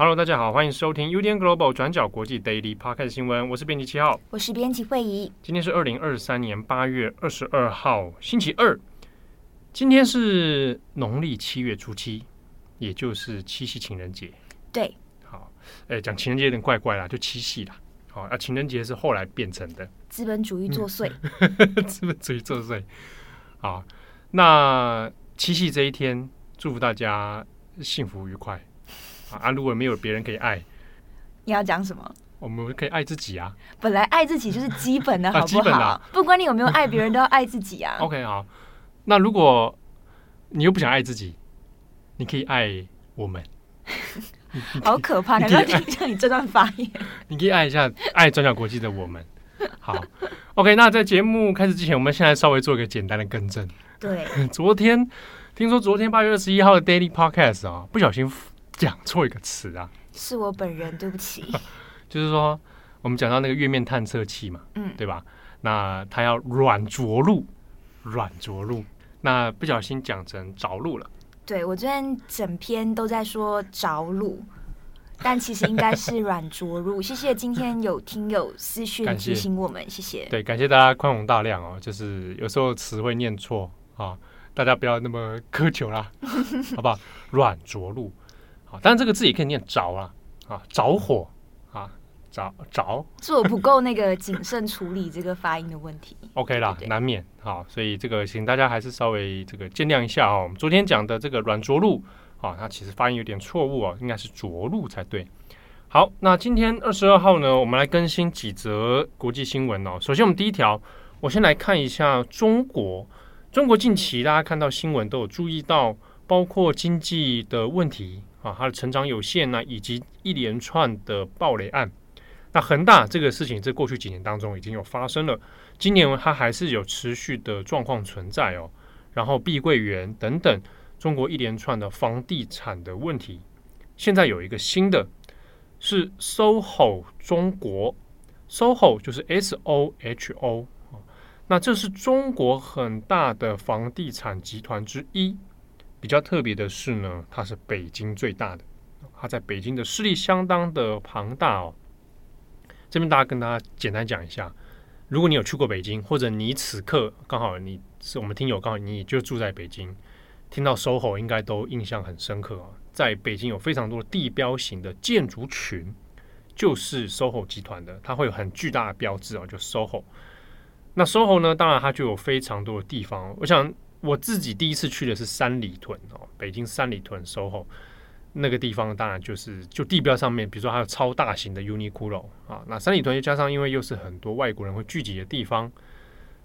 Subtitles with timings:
[0.00, 5.30] Hello，大家好，欢迎收听 UDN Global 转角国际 Daily Podcast 新闻，我是编辑七号，我是编辑慧仪。
[5.42, 8.76] 今天是二零二三年八月二十二号，星期二。
[9.78, 12.24] 今天是农历七月初七，
[12.80, 14.28] 也就是七夕情人节。
[14.72, 15.52] 对，好，
[15.86, 17.76] 哎，讲情人节有点怪怪啦，就七夕啦。
[18.10, 21.08] 好，啊，情人节是后来变成的，资本主义作祟，
[21.86, 22.82] 资本主义作祟。
[23.58, 23.84] 好，
[24.32, 27.46] 那七夕这一天，祝福大家
[27.80, 28.60] 幸福愉快。
[29.30, 30.60] 啊，如果没有别人可以爱，
[31.44, 32.14] 你要讲什么？
[32.40, 33.54] 我们可以爱自己啊。
[33.80, 35.46] 本来爱自己就是基本的， 好不好？
[35.46, 37.96] 基本的，不管你有没有爱别人，都要爱自己啊。
[38.02, 38.44] OK，好。
[39.10, 39.77] 那如果
[40.50, 41.34] 你又不想爱自己，
[42.16, 43.42] 你可以爱我们。
[44.82, 45.38] 好可怕！
[45.38, 46.90] 你要听一下你这段发言。
[47.28, 49.24] 你可以爱一下爱转角国际的我们。
[49.78, 50.02] 好
[50.54, 50.74] ，OK。
[50.74, 53.68] 那在节目开始之前，我们现在稍微做一个简单的更正。
[54.00, 55.06] 对， 昨天
[55.54, 58.30] 听说昨天八月二十一号的 Daily Podcast 啊、哦，不小心
[58.72, 59.90] 讲错一个词啊。
[60.12, 61.44] 是我本人，对不起。
[62.08, 62.58] 就是说，
[63.02, 65.22] 我们讲到那个月面探测器嘛，嗯，对吧？
[65.60, 67.46] 那它要软着陆，
[68.02, 68.84] 软着陆。
[69.20, 71.10] 那不小心讲成着陆了。
[71.44, 74.42] 对，我昨天整篇都在说着陆，
[75.22, 77.00] 但其实应该是软着陆。
[77.00, 80.26] 谢谢今天有听友私讯提醒我们，谢谢。
[80.26, 81.78] 对，感谢大家宽宏大量哦。
[81.80, 84.16] 就是有时候词会念错啊，
[84.52, 86.10] 大家不要那么苛求啦，
[86.76, 86.98] 好不好？
[87.30, 88.12] 软着陆，
[88.66, 90.14] 好，但是这个字也可以念着啊，
[90.48, 91.28] 啊，着火。
[92.38, 96.16] 着着，是我不够那个谨慎处理这个发音的问题。
[96.34, 100.42] OK 啦，难免好，所以这个请大家还是稍微这个见谅一下哦。
[100.44, 102.02] 我们昨天讲的这个软着陆
[102.40, 105.26] 啊，它其实发音有点错误哦，应该是着陆才对。
[105.88, 109.98] 好，那今天二十二号呢，我们来更新几则国际新闻哦。
[110.00, 110.80] 首先，我们第一条，
[111.20, 113.06] 我先来看一下中国。
[113.50, 115.96] 中国近期大家看到新闻都有注意到，
[116.26, 121.90] 包括经济的问题啊，它的成长有限呢，以及一连串的暴雷案。
[122.52, 125.38] 那恒大这个事情，在过去几年当中已经有发生了，
[125.78, 128.70] 今年它还是有持续的状况存在哦。
[129.12, 130.60] 然后碧桂园等等，
[130.98, 133.40] 中国一连串的房地产的问题，
[133.96, 135.06] 现在有一个新的，
[135.78, 137.94] 是 SOHO 中国
[138.48, 140.66] ，SOHO 就是 S O H O，
[141.48, 145.36] 那这是中国很大的房地产集团之一。
[146.00, 148.62] 比较特别的是呢，它是北京最大的，
[149.20, 151.74] 它在北京的势力相当的庞大哦。
[152.90, 154.50] 这边大家跟大家简单讲一下，
[155.08, 159.94] 如果你有去过北京，或者你此刻刚好你是我们听友，刚好你就住在北京，
[160.48, 162.70] 听到 SOHO 应该都印象很深刻啊。
[162.92, 165.94] 在北京有非常多地标型的建筑群，
[166.54, 170.02] 就是 SOHO 集团的，它会有很巨大的标志哦，就 SOHO。
[170.94, 173.36] 那 SOHO 呢，当然它就有非常多的地方。
[173.38, 177.64] 我想我自己第一次去的是三里屯哦，北京三里屯 SOHO。
[178.32, 185.70] 那个地方当然就是就地标上面，比如说还有超大型的 Uniqlo 啊，那三里屯又加上因为又是很多外国人会聚集的地方，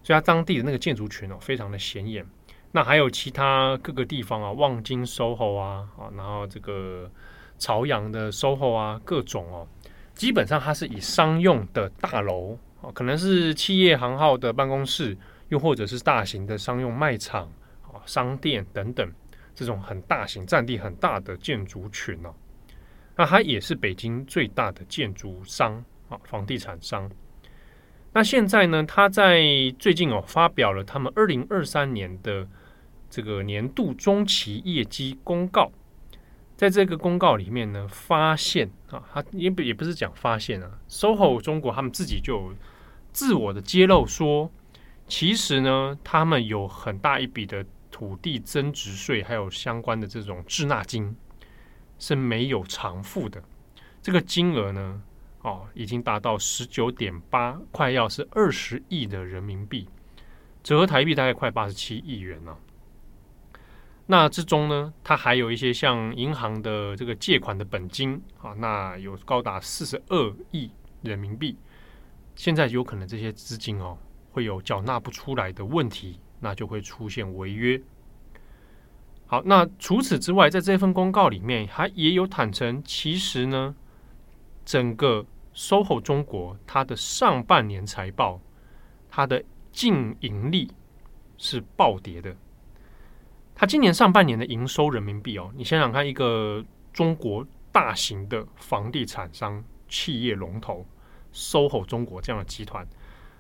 [0.02, 2.26] 所以它当地的那个建筑群哦非常的显眼。
[2.72, 7.12] 那还有其他各个地方啊，望京 SOHO 啊啊，然后这个
[7.60, 9.68] 朝阳的 SOHO 啊，各种哦，
[10.16, 15.16] 基本上它是以商用的大楼啊，可能是企业行号的办公室，
[15.50, 17.44] 又或者是大型的商用卖场
[17.84, 19.08] 啊、商店等等。
[19.56, 22.34] 这种很大型、占地很大的建筑群哦，
[23.16, 27.10] 那它也是北京最大的建筑商啊，房地产商。
[28.12, 29.42] 那现在呢，他在
[29.78, 32.48] 最近哦发表了他们二零二三年的
[33.10, 35.72] 这个年度中期业绩公告，
[36.56, 42.56] 在这个公告里面呢，发现啊，他也不也不是讲发现啊，SOHO 中国他们自己就有
[43.12, 44.52] 自我的揭露说，
[45.08, 47.64] 其实呢，他们有很大一笔的。
[47.94, 51.16] 土地增值税还有相关的这种滞纳金
[52.00, 53.42] 是没有偿付的，
[54.02, 55.00] 这个金额呢，
[55.44, 59.88] 哦，已经达到十九点八，快要是二十亿的人民币，
[60.64, 62.58] 折合台币大概快八十七亿元了。
[64.08, 70.72] 那之中呢，它还有一些像银行的这个借款的本金啊，那有高达四十二亿
[71.04, 71.56] 人民币，
[72.36, 73.96] 现在有可能这些资金哦
[74.32, 76.20] 会有缴纳不出来的问题。
[76.46, 77.82] 那就会出现违约。
[79.34, 83.74] 好，那除此之外，在这份公告里面，它也有坦诚，其实呢，
[84.64, 85.26] 整个
[85.56, 88.40] SOHO 中国它的上半年财报，
[89.10, 90.70] 它的净盈利
[91.40, 92.36] 是暴跌的。
[93.56, 96.64] 它今年上半年的营收人民币哦，你想想看，一个
[96.94, 100.86] 中国大型的房地产商企业龙头
[101.34, 102.88] SOHO 中国这样的集团，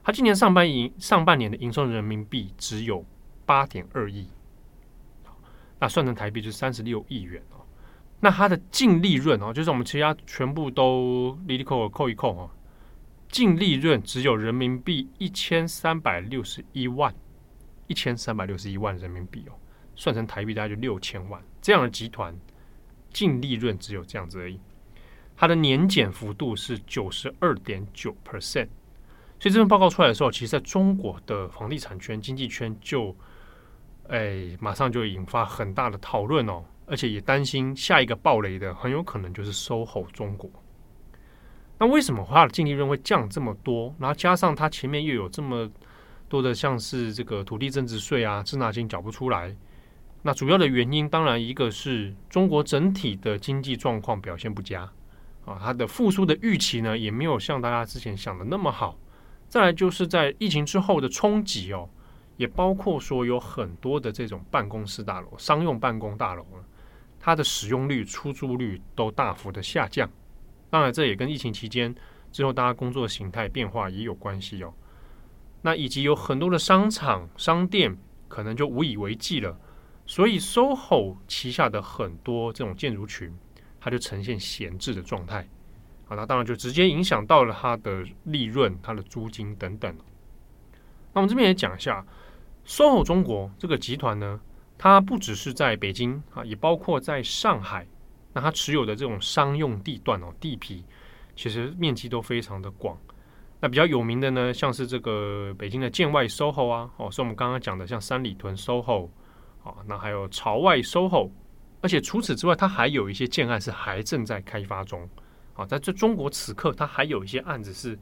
[0.04, 3.06] 它今年上半营上半年的营收人民币只有
[3.46, 4.28] 八点二亿，
[5.83, 7.59] 那算成台币就是三十六亿元哦。
[8.21, 12.50] 那它的净利润哦，就是我们其他全部都利利扣扣一扣哦，
[13.27, 17.13] 净利润只有人民币一千三百六十一万，
[17.88, 19.51] 一千三百六十一万人民币哦，
[19.94, 21.44] 算成台币大概就六千万。
[21.62, 22.33] 这样的集团
[23.12, 24.57] 净利润只有这样子而已，
[25.36, 28.69] 它的年减幅度是九十二点九 percent。
[29.38, 33.13] 所以这份报告出来的时候，其实在中国的房地产圈、经济圈就，
[34.09, 36.63] 哎，马上就引发很大的讨论哦。
[36.85, 40.51] 而且也担心下一个暴雷的很有可能就是 SOHO 中国。
[41.79, 43.95] 那为什么它的净利润会降这么多？
[43.97, 45.69] 然后加上它前面又有这么
[46.27, 49.55] 多的像是这个土地增值税啊、滞纳金缴不出来。
[50.23, 54.81] 那主要的原因当然一个是中国整体的经济状况表现不佳
[55.45, 58.97] 啊，它的复苏的预期呢也没有像大家之前想的那么好。
[59.47, 61.89] 再来就是在疫情之后的冲击哦，
[62.38, 66.45] 也包括说有很多的这种办公室大楼、商用办公大楼
[67.19, 70.09] 它的使用率、出租率都大幅的下降，
[70.69, 71.95] 当然这也跟疫情期间
[72.31, 74.74] 之后大家工作形态变化也有关系哦。
[75.62, 77.97] 那以及有很多的商场、商店
[78.27, 79.57] 可能就无以为继了，
[80.06, 83.33] 所以 SOHO 旗下的很多这种建筑群，
[83.79, 85.47] 它就呈现闲置的状态。
[86.09, 89.95] 啊，那当然就直接影响到了它的利润、它的租金等等。
[91.13, 92.06] 那我们这边也讲一下
[92.65, 94.39] SOHO 中国这个集团呢。
[94.75, 97.88] 它不只是在北京啊，也包括在上海。
[98.33, 100.83] 那它持有的这种商用地段哦，地皮
[101.36, 102.98] 其实面积都非常的广。
[103.62, 109.07] 那比较有名的呢，像是这个北京的建外 SOHO 啊，哦，是我们刚刚讲的像三里屯 SOHO
[109.63, 111.30] 啊，那还有朝外 SOHO。
[111.80, 115.07] 而且除此之外，它还有一些建案是还正在开发中。
[115.54, 117.98] 啊，在这中国此刻，它还有一些案子是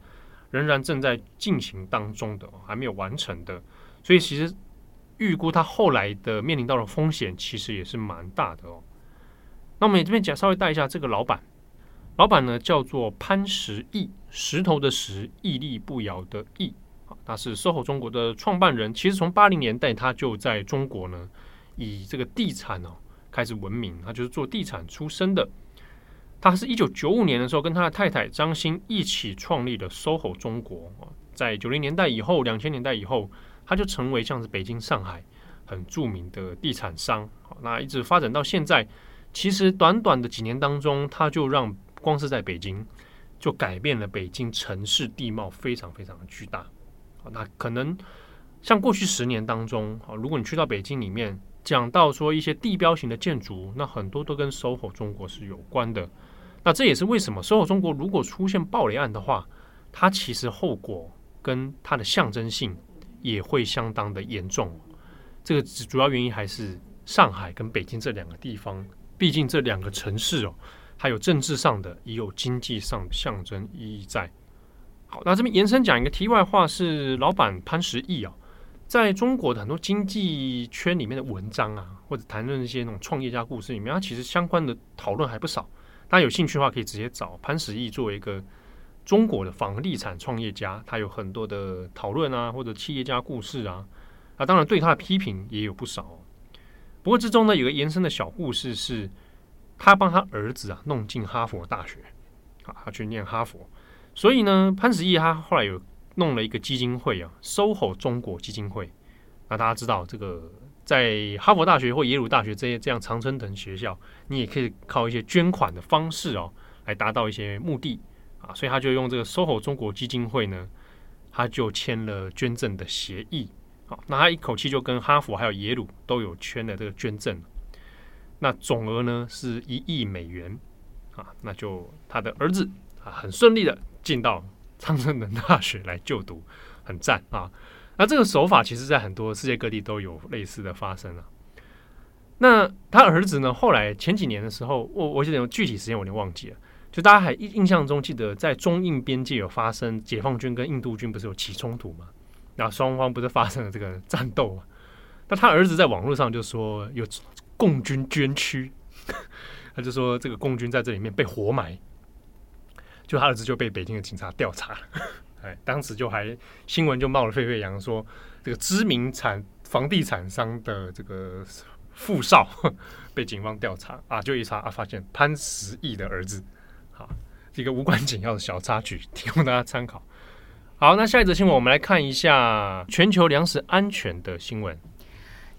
[0.50, 3.62] 仍然正在进行当中的，还没有完成的。
[4.02, 4.54] 所以其实。
[5.18, 8.82] 预估它后来的面临到的风险其实也是蛮大的哦。
[9.78, 11.40] 那我们这边讲稍微带一下这个老板，
[12.16, 16.74] 老板呢叫做潘石屹，石头的石，屹立不摇的屹，
[17.24, 18.92] 他是 SOHO 中国的创办人。
[18.92, 21.30] 其实从八零年代他就在中国呢，
[21.76, 22.96] 以这个地产哦
[23.30, 25.48] 开始闻名，他就是做地产出身的。
[26.40, 30.90] 他是一九九五年的时候跟他的太太张欣一起创立了 SOHO 中国，
[31.32, 33.30] 在九零年代以后，两千年代以后。
[33.64, 35.24] 他就成为像是北京、上海
[35.64, 37.28] 很著名的地产商，
[37.60, 38.86] 那一直发展到现在。
[39.32, 42.84] 其实短短的几年当中，他就让光是在北京
[43.40, 46.66] 就改变了北京城市地貌，非常非常的巨大。
[47.30, 47.96] 那可能
[48.60, 56.06] 像过去十年当中，如果你去到北京里面，讲到说一些地标型的建筑，那很多都跟 SOHO 中国是有关的。
[56.62, 59.48] 那这也是为什么 SOHO 中国如果出现暴雷案的话，
[59.90, 61.10] 它其实后果
[61.40, 62.76] 跟它的象征性。
[63.22, 64.78] 也会相当的严重，
[65.42, 68.84] 这个主要原因还是上海跟北京这两个地方，
[69.16, 70.54] 毕竟这两个城市哦，
[70.96, 74.30] 还有政治上的，也有经济上的象征意义在。
[75.06, 78.34] 好，那这边延伸讲一个题外话，是老板潘石屹啊，
[78.86, 85.68] 在中国的很多经济圈里面的文章啊，或者谈论一些那种创业家故事里面，它其实相关的讨论还不少。
[86.08, 88.42] 大家有兴趣的话，可以直接找潘石屹作为一个。
[89.04, 93.84] 中国的房地产创业家，他有很多的讨论啊，或者企业家故事啊，
[94.36, 96.18] 啊，当然对他的批评也有不少。
[97.02, 99.10] 不过之中呢，有个延伸的小故事是，
[99.76, 101.98] 他帮他儿子啊弄进哈佛大学，
[102.64, 103.68] 啊，他去念哈佛。
[104.14, 105.80] 所以呢，潘石屹他后来有
[106.14, 108.92] 弄了一个基金会啊，SOHO 中国基金会。
[109.48, 110.48] 那大家知道，这个
[110.84, 116.52] 在哈佛大学或耶鲁大学这些这样常春藤学校，你也可以靠一些捐款的方式哦，
[116.84, 118.00] 来达到一些目的。
[118.46, 120.68] 啊，所以他就用这个 SOHO 中国基金会呢，
[121.30, 123.50] 他就签了捐赠的协议。
[123.86, 127.42] 好，那他一口气就跟哈佛还有耶鲁都有签了这个捐赠。
[128.38, 130.58] 那总额呢是一亿美元。
[131.14, 132.66] 啊，那就他的儿子
[133.04, 134.42] 啊很顺利的进到
[134.78, 136.42] 常春藤大学来就读，
[136.82, 137.50] 很赞啊。
[137.98, 141.24] 那这个手法其实在很多世界各地都有类似的发生啊。
[142.38, 146.56] 那他儿子呢，后来前几年的时候，我我记得具体时间我有点忘记了。
[146.92, 152.06] 就大家还印印象中记得，在中印边界有发生解放军跟印度军不是有起冲突吗？
[152.54, 154.62] 然后双方不是发生了这个战斗吗？
[155.28, 157.02] 那他儿子在网络上就说有
[157.56, 158.70] 共军捐躯，
[159.74, 161.78] 他就说这个共军在这里面被活埋，
[163.06, 164.76] 就他儿子就被北京的警察调查，
[165.40, 168.04] 哎，当时就还新闻就冒了沸沸扬，说
[168.42, 171.42] 这个知名产房地产商的这个
[171.94, 172.46] 富少
[173.14, 176.44] 被警方调查啊，就一查啊，发现潘石屹的儿子，
[176.92, 177.08] 好，
[177.56, 180.00] 一个无关紧要的小插曲，提供大家参考。
[180.76, 184.78] 好，那下一则新闻，我们来看一下全球粮食安全的新闻。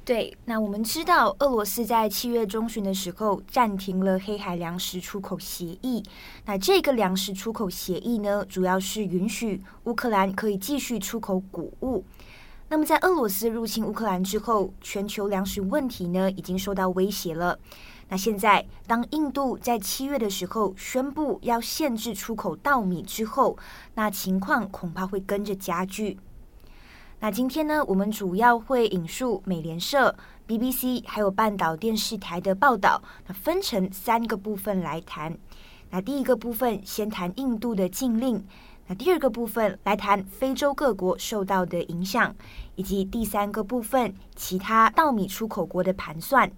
[0.06, 6.04] 对，那我们知道，俄罗斯在七月中旬的时候暂停了黑海粮食出口协议。
[6.44, 12.04] 那这个粮食出口协议呢，主要是允许乌克兰可以继续出口谷物。
[12.68, 17.58] 那么，在俄罗斯入侵乌克兰之后，全球粮食问题呢，已经受到威胁了。
[18.14, 23.58] 那现在，当印度在七月的时候宣布要限制出口稻米之后，
[23.96, 26.20] 那情况恐怕会跟着加剧。
[27.22, 30.16] 那今天呢，我们主要会引述美联社、
[30.48, 35.36] BBC 还有半岛电视台的报道，那分成三个部分来谈。
[35.90, 38.46] 那第一个部分先谈印度的禁令，
[38.86, 42.36] 那第二个部分来谈非洲各国受到的影响，
[42.76, 46.52] 以及第三个部分其他稻米出口国的盘算。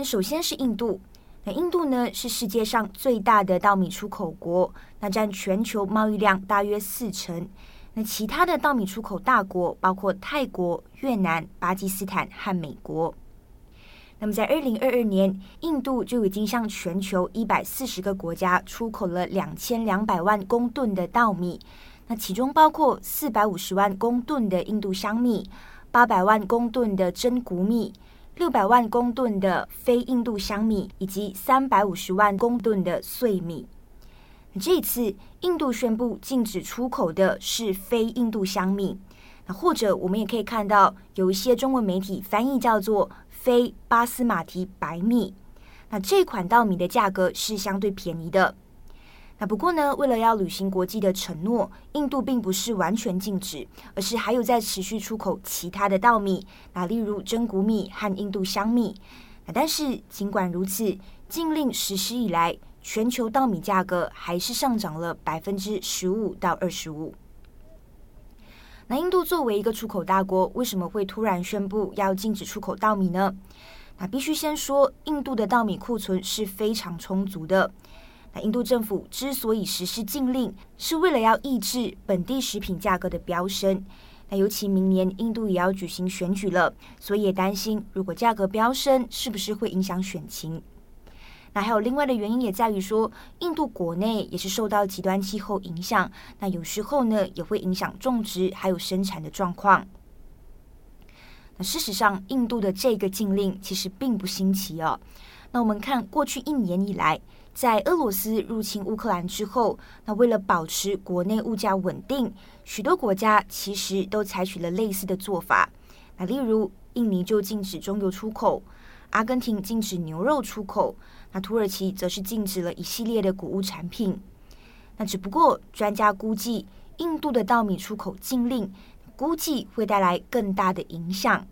[0.00, 0.98] 那首先是印度，
[1.44, 7.46] 那印度呢是世界上最大的稻米出口国，那占全球贸易量大约四成。
[7.92, 13.14] 那其他的稻米出口大国包括泰国、越南、巴基斯坦和美国。
[14.18, 21.60] 那么在二零二二年，印度就已经向全球一百四十个国家出口了两千两百万公吨的稻米，
[22.06, 25.46] 那其中包括四百五十万公吨的印度香米、
[25.90, 27.92] 八百万公吨的真谷米、
[28.40, 33.66] 六百万公吨的非印度香米，以及三百五十万公吨的碎米。
[34.58, 38.98] 这一次，印度宣布禁止出口的是非印度香米，
[39.44, 45.34] 那或者我们也可以看到有一些中文媒体翻译叫做非巴斯马提白米。
[45.90, 48.54] 那这款稻米的价格是相对便宜的。
[49.40, 58.94] 那不过呢，为了要履行国际的承诺，印度并不是完全禁止，而是还有在持续出口其他的稻米，那例如真谷米和印度香米。
[59.46, 60.94] 那但是尽管如此，
[61.26, 67.14] 禁令实施以来，全球稻米价格还是上涨了百分之十五到二十五。
[68.88, 73.34] 那印度作为一个出口大国，为什么会突然宣布要禁止出口稻米呢？
[73.96, 77.70] 那必须先说，印度的稻米库存是非常充足的。
[78.32, 83.84] 那印度政府之所以实施禁令，是为了要抑制本地食品价格的飙升。
[84.28, 90.62] 那尤其明年印度也要举行选举了，所以也担心如果价格飙升，是不是会影响选情？
[91.52, 93.10] 那还有另外的原因，也在于说，
[93.40, 96.08] 印度国内也是受到极端气候影响，
[96.38, 99.84] 那有时候呢也会影响种植还有生产的状况。
[101.56, 105.00] 那事实上，印度的这个禁令其实并不新奇哦。
[105.50, 107.20] 那我们看过去一年以来，
[107.60, 112.32] 在俄罗斯入侵乌克兰之后，那为了保持国内物价稳定，
[112.64, 115.68] 许多国家其实都采取了类似的做法。
[116.16, 118.62] 那例如，印尼就禁止中油出口，
[119.10, 120.96] 阿根廷禁止牛肉出口。
[121.32, 124.18] 那土耳其则是禁止了一系列的谷物产品。
[124.96, 126.64] 那只不过专家估计，
[126.96, 128.72] 印度的稻米出口禁令
[129.16, 131.46] 估计会带来更大的影响。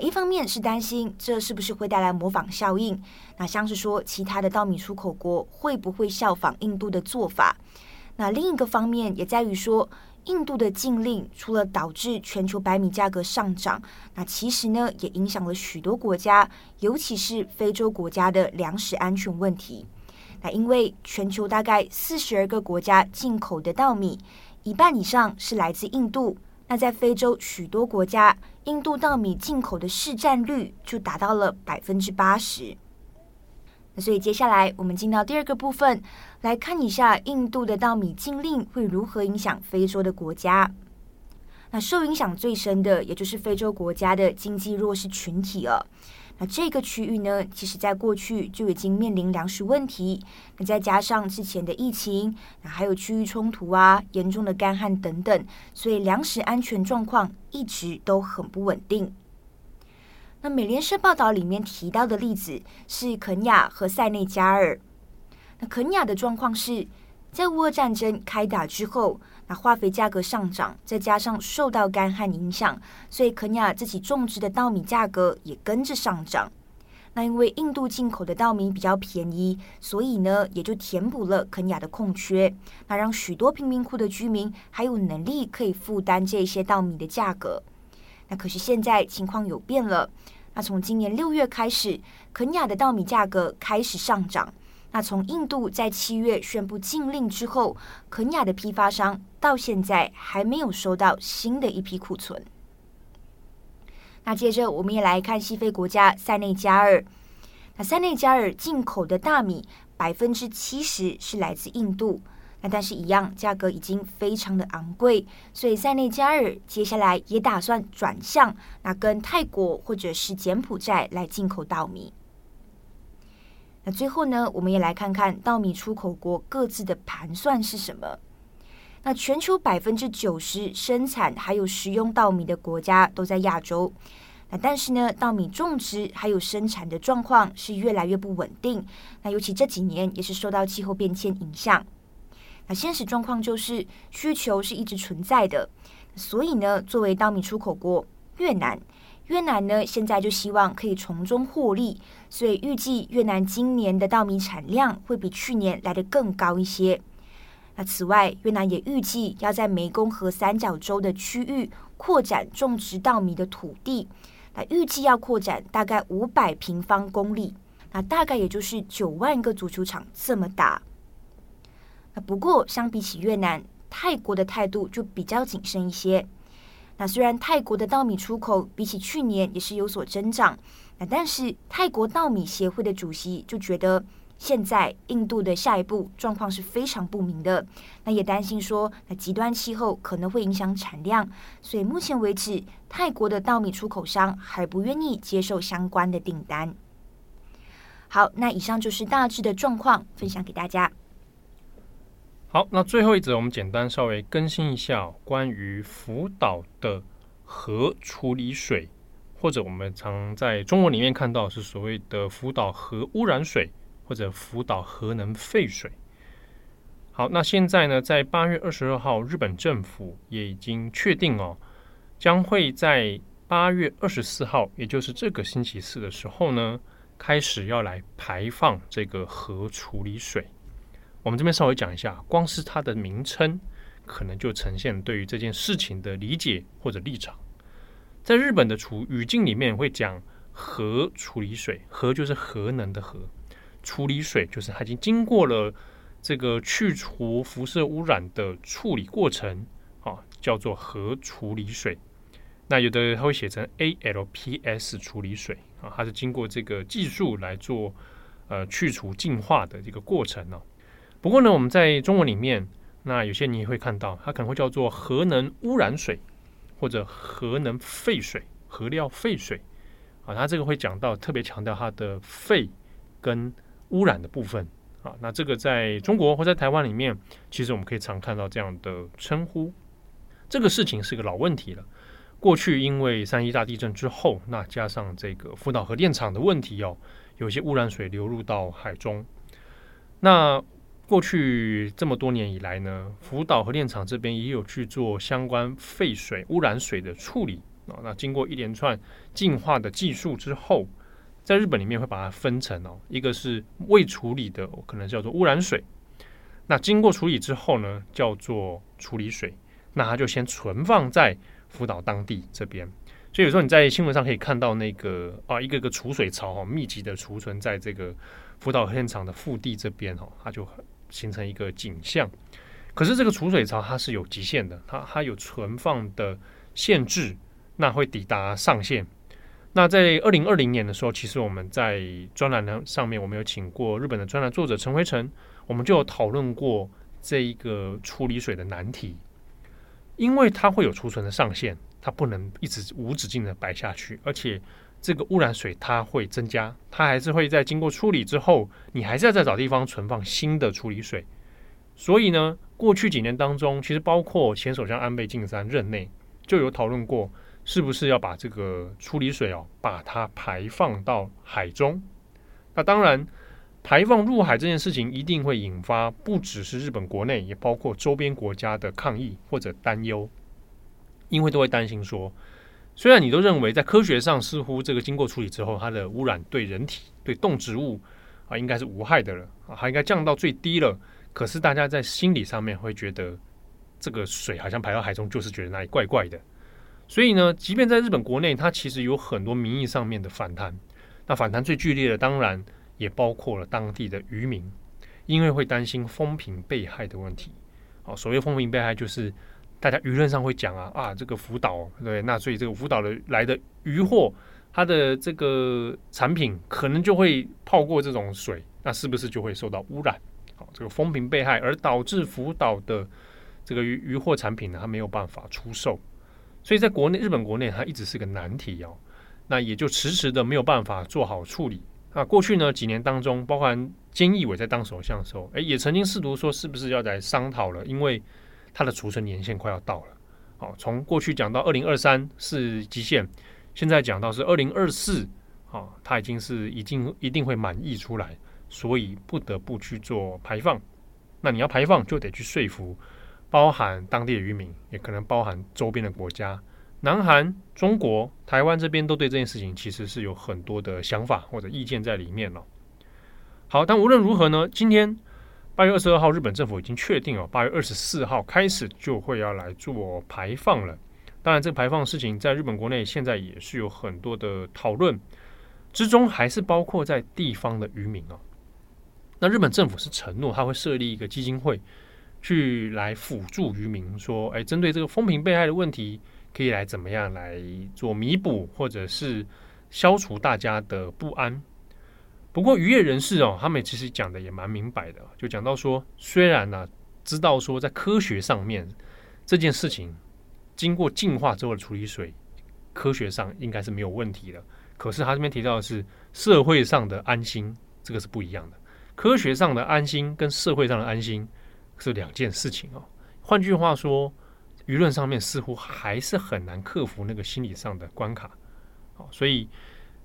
[0.00, 3.00] 一方面是担心这是不是会带来模仿效应，
[3.36, 7.56] 那像是说其他的稻米出口国会不会效仿印度的做法？
[8.16, 9.88] 那另一个方面也在于说。
[10.24, 13.80] 印度的禁令除了导致全球白米价格上涨，
[14.14, 16.46] 那其实呢也影响了许多国家，
[16.80, 19.86] 尤其是非洲国家的粮食安全问题。
[20.42, 24.18] 那因为全球大概四十二个国家进口的稻米，
[24.64, 26.36] 一半以上是来自印度。
[26.68, 32.76] 那在非洲许多国家，印度稻米进口的市占率就达到了百分之八十。
[33.94, 36.02] 那所以接下来我们进到第二个部分，
[36.42, 40.70] 来看一下印度的稻米禁令会如何影响非洲的国家。
[41.70, 45.86] 那受影响最深的，也就是非洲国家的经济弱势群体了。
[46.40, 50.24] 那这个区域呢，其实在过去就已经面临粮食问题。
[50.56, 59.12] 那再加上之前的疫情，那还有区域冲突啊，严重的干旱等等，所以粮食安全状况一直都很不稳定。
[60.42, 64.78] 那美联社报道里面提到的例子是肯亚和塞内加尔。
[65.58, 66.86] 那肯亚的状况是
[67.32, 76.52] 在乌俄战争开打之后，那化肥价格上涨，再加上受到干旱影响，所以肯尼亚自己种植的稻米价格也跟着上涨。
[77.14, 82.54] 那因为印度进口的稻米比较便宜，所以呢也就填补了肯尼亚的空缺，
[82.86, 87.60] 那让许多贫民窟的居民还有能力可以负担这些稻米的价格。
[88.28, 90.08] 那可是现在情况有变了。
[90.54, 91.98] 那从今年六月开始，
[92.32, 94.52] 肯尼亚的稻米价格开始上涨。
[94.90, 97.76] 那从印度在七月宣布禁令之后，
[98.08, 102.42] 肯亚的批发商到现在还没有收到新的一批库存。
[104.24, 107.04] 那接着我们也来看西非国家塞内加尔。
[107.76, 109.66] 那塞内加尔进口的大米
[109.96, 112.20] 百分之七十是来自印度，
[112.62, 122.12] 那但是一样价格已经非常的昂贵，所以塞内加尔接下来也打算转向那跟泰国或者是柬埔寨来进口稻米。
[123.88, 128.18] 那最后呢，我们也来看看稻米出口国各自的盘算是什么。
[129.02, 133.90] 那全球百分之九十生产还有食用稻米的国家都在亚洲。
[134.50, 138.84] 那但是呢，稻米种植还有生产的状况是越来越不稳定。
[139.22, 141.82] 那尤其这几年也是受到气候变迁影响。
[142.66, 145.66] 那现实状况就是需求是一直存在的。
[146.14, 148.04] 所以呢，作为稻米出口国，
[148.36, 148.78] 越南，
[149.28, 151.98] 越南呢现在就希望可以从中获利。
[152.28, 157.00] 所以预计越南今年的稻米产量会比去年来得更高一些。
[157.76, 164.08] 那此外，越南也预计要在湄公河三角洲的区域扩展种植稻米的土地。
[164.54, 167.54] 那预计要扩展大概五百平方公里，
[167.92, 170.82] 那大概也就是九万个足球场这么大。
[172.14, 176.26] 那不过相比起越南，泰国的态度就比较谨慎一些。
[176.98, 180.58] 那虽然泰国的稻米出口比起去年也是有所增长，
[180.98, 184.04] 那但是泰国稻米协会的主席就觉得。
[184.40, 187.66] 现在印度的下一步状况是非常不明的，
[188.04, 191.28] 那也担心说，那极端气候可能会影响产量，
[191.60, 196.72] 所以目前为止，泰国的稻米出口商还不愿意接受相关的订单。
[198.06, 200.88] 好，那以上就是大致的状况，分享给大家。
[202.48, 207.02] 好，那最后一则，我们简单稍微更新一下关于福岛的
[207.44, 208.88] 核处理水，
[209.34, 213.70] 或者我们常在中文里面看到是所谓的福岛核污染水。
[214.08, 215.92] 或者福岛核能废水。
[217.12, 221.54] 好，那现在呢，在八月二十二号，日本政府也已经确定哦，
[222.18, 226.80] 将会在八月二十四号，也就是这个星期四的时候呢，
[227.18, 230.46] 开始要来排放这个核处理水。
[231.28, 233.60] 我们这边稍微讲一下，光是它的名称，
[234.06, 237.38] 可能就呈现对于这件事情的理解或者立场。
[238.24, 243.20] 在日本的处语境里面会讲核处理水，核就是核能的核。
[243.82, 245.70] 处理水就是它已经经过了
[246.22, 249.66] 这个去除辐射污染的处理过程，
[250.00, 251.98] 啊，叫做核处理水。
[252.68, 257.94] 那有的它会写成 ALPS 处理水啊，它是经过这个技术来做
[258.48, 260.58] 呃去除净化的这个过程呢。
[261.20, 262.68] 不过呢，我们在中文里面，
[263.02, 266.20] 那有些你也会看到，它可能会叫做核能污染水
[266.78, 269.60] 或者核能废水、核料废水
[270.24, 270.34] 啊。
[270.34, 272.68] 它这个会讲到特别强调它的废
[273.20, 273.52] 跟
[273.88, 274.66] 污染的部分
[275.02, 277.18] 啊，那这个在中国或在台湾里面，
[277.50, 279.72] 其实我们可以常看到这样的称呼。
[280.48, 281.84] 这个事情是个老问题了。
[282.40, 286.96] 过去因为三一大地震之后，那加上这个福岛核电厂的问题哦，
[287.38, 289.24] 有些污染水流入到海中。
[290.20, 290.62] 那
[291.08, 297.98] 过去这么多年以来呢，福岛核电厂这边也有去做相关废水、污染水的处理啊。
[298.04, 298.96] 那经过一连串
[299.34, 300.86] 净化的技术之后。
[301.44, 305.82] 在日本里面会把它分成哦，一个是未处理的，可能叫做污染水。
[306.66, 309.54] 那经过处理之后呢，叫做处理水。
[309.94, 311.34] 那它就先存放在
[311.66, 312.86] 福岛当地这边。
[313.32, 318.14] 所以有时候你在新闻上可以看到那个啊，一个个储水槽哈，密集的储存在这个
[318.60, 320.68] 福岛核电厂的腹地这边哈，它就
[321.10, 322.30] 形成一个景象。
[322.94, 326.36] 可是这个储水槽它是有极限的，它它有存放的
[326.74, 327.36] 限制，
[327.76, 329.06] 那会抵达上限。
[329.72, 332.02] 那在二零二零年的时候，其实我们在
[332.34, 335.30] 专栏呢上面，我们有请过日本的专栏作者陈辉成，
[335.66, 336.90] 我们就有讨论过
[337.22, 339.16] 这一个处理水的难题，
[340.16, 344.60] 因为它会有储存的上限，它不能一直无止境的摆下去，而且
[345.00, 351.24] 这个污染水它会增加，它还是会在经过处理之后，你还是要再找地方存放新的处理水。
[351.94, 356.08] 所以呢，过去几年当中，其实包括前首相安倍晋三任内
[356.46, 357.30] 就有讨论过。
[357.64, 362.02] 是不是要把这个处理水哦，把它排放到海中？
[362.74, 363.26] 那当然，
[363.82, 370.26] 排放入海这件事情一定会引发不只是日本国内，也包括周边国家的抗议或者担忧，
[371.28, 372.32] 因为都会担心说，
[372.98, 378.00] 虽然你都认为在科学上似乎这个经过处理之后，它的污染对人体、对动植物
[378.48, 380.98] 啊应该是无害的了啊，它应该降到最低了，
[381.32, 383.38] 可是大家在心理上面会觉得，
[384.00, 386.36] 这个水好像排到海中，就是觉得那里怪怪的。
[387.06, 390.76] 所以呢，即便在日本国内，它其实有很多民意上面的反弹。
[391.24, 392.60] 那反弹最剧烈的，当然
[392.96, 394.68] 也包括了当地的渔民，
[395.26, 397.52] 因为会担心风评被害的问题。
[398.02, 399.32] 好，所谓风评被害，就是
[399.80, 404.32] 大家舆论上会讲啊啊，这个福岛对，那所以这个福岛的来的渔获，
[404.72, 410.20] 它的这个产品可能就会泡过这种水，那是不是就会受到污染？
[410.56, 413.06] 好，这个风评被害，而导致福岛的
[413.64, 415.98] 这个渔渔获产品呢，它没有办法出售，
[416.64, 418.96] 所以在国内日本国内它一直是个难题哦，
[419.46, 421.80] 那也就迟迟的没有办法做好处理。
[422.14, 423.78] 那过去呢几年当中，包含
[424.12, 428.20] 菅义伟在当首相的时候，诶，也曾经试图说是不是要来商讨了，因为
[428.78, 430.16] 它的储存年限快要到了。
[430.56, 433.28] 好，从过去讲到二零二三是极限，
[433.74, 435.28] 现在讲到是二零二四，
[435.72, 438.38] 啊，它已经是已经一定会满溢出来，
[438.68, 440.80] 所以不得不去做排放。
[441.40, 442.96] 那你要排放，就得去说服，
[443.50, 446.62] 包含当地的渔民，也可能包含周边的国家。
[447.00, 452.62] 南韩、中国、台湾这边都对这件事情其实是有很多的想法或者意见在里面了。
[453.66, 455.18] 好，但无论如何呢，今天
[455.78, 460.98] 八月二十二号，日本政府已经确定哦，八月二十四号开始就会要来做排放了。
[461.40, 465.16] 当然，这个排放事情在日本国内现在也是有很多的讨论，
[465.92, 468.34] 之中还是包括在地方的渔民啊。
[469.38, 471.80] 那日本政府是承诺他会设立一个基金会，
[472.42, 476.20] 去来辅助渔民，说，哎，针对这个风评被害的问题。
[476.52, 477.56] 可以来怎么样来
[477.94, 479.46] 做弥补，或者是
[479.90, 481.62] 消除大家的不安。
[482.52, 486.88] 不过渔业人士哦，他们其实讲的也蛮明白的，就讲到说，虽然呢、
[487.24, 488.88] 知道说在科学上面
[489.46, 490.14] 这件事情
[490.76, 492.32] 经过净化之后的处理水，
[492.92, 494.62] 科学上应该是没有问题的。
[494.96, 498.76] 可是他这边提到的是社会上的安心，这个是不一样的。
[499.14, 501.46] 科学上的安心跟社会上的安心
[501.98, 503.04] 是两件事情哦。
[503.40, 504.32] 换句话说。
[504.86, 508.50] 舆论上面似乎还是很难克服那个心理上的关卡，
[509.12, 509.68] 好，所以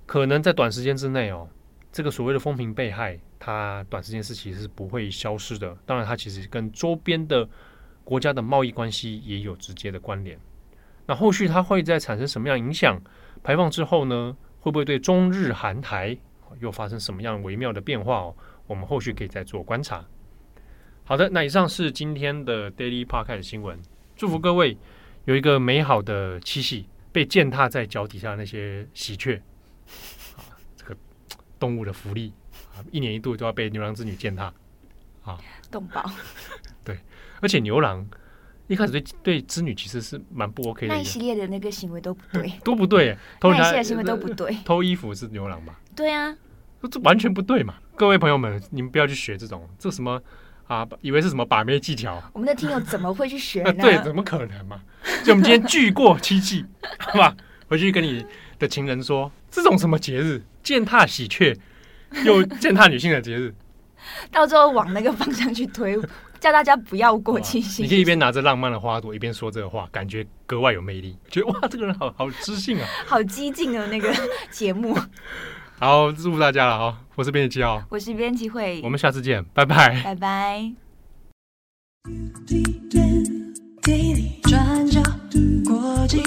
[0.05, 1.45] 可能在短时间之内哦，
[1.93, 5.77] 这个所谓的风评被害，它短时间是其实是不会消失的。
[5.85, 7.47] 当然，它其实跟周边的
[8.03, 10.37] 国家的贸易关系也有直接的关联。
[11.05, 12.99] 那后续它会再产生什么样影响？
[13.43, 16.17] 排放之后呢，会不会对中日韩台
[16.59, 18.35] 又发生什么样微妙的变化哦？
[18.65, 20.03] 我们后续可以再做观察。
[21.03, 23.77] 好的，那以上是今天的 Daily Park 的新闻。
[24.15, 24.75] 祝福各位
[25.25, 29.41] 有一个美好的七夕，被践踏在脚底下那些喜鹊，
[31.63, 32.33] 动物的福利
[32.75, 34.53] 啊，一年一度都要被牛郎织女践踏
[35.23, 35.39] 啊，
[35.71, 36.03] 动保
[36.83, 36.99] 对，
[37.39, 38.05] 而且牛郎
[38.67, 45.79] 一开始对对织女其实是蛮不 OK 的，那一系列的那个行为都不对， 都不对，偷那一系列行为都不对，偷衣服是牛郎吧？
[45.95, 46.35] 对啊，
[46.91, 47.75] 这完全不对嘛！
[47.95, 50.21] 各位朋友们，你们不要去学这种，这什么？
[50.67, 52.21] 啊，以为是什么把妹技巧？
[52.33, 53.69] 我们的听友怎么会去学呢？
[53.69, 54.81] 啊、 对，怎么可能嘛？
[55.23, 56.65] 就我们今天聚过七夕，
[56.99, 57.33] 好吧？
[57.69, 58.25] 回去跟你
[58.59, 61.57] 的情人说，这种什么节日，践踏喜鹊
[62.25, 63.53] 又践踏女性的节日，
[64.31, 65.99] 到最后往那个方向去推，
[66.39, 67.83] 叫大家不要过七夕。
[67.83, 71.17] 你可以一边拿着浪漫的花朵，一边说这个话，感觉格外有魅力。
[71.29, 74.13] 觉得哇，这个人好好知性啊，好激进的那个
[74.51, 74.97] 节目。
[75.79, 76.97] 好，祝福大家了哈！
[77.15, 80.71] 我是编辑七号，我是编辑会，我们下次见，拜拜，拜拜。
[84.43, 85.01] 转角
[85.65, 86.21] 国际，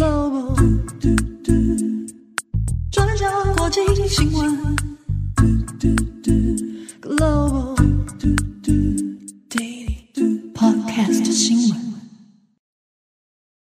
[3.57, 4.77] 国际新闻。
[7.01, 7.75] Global
[9.49, 11.96] Daily Podcast 新闻。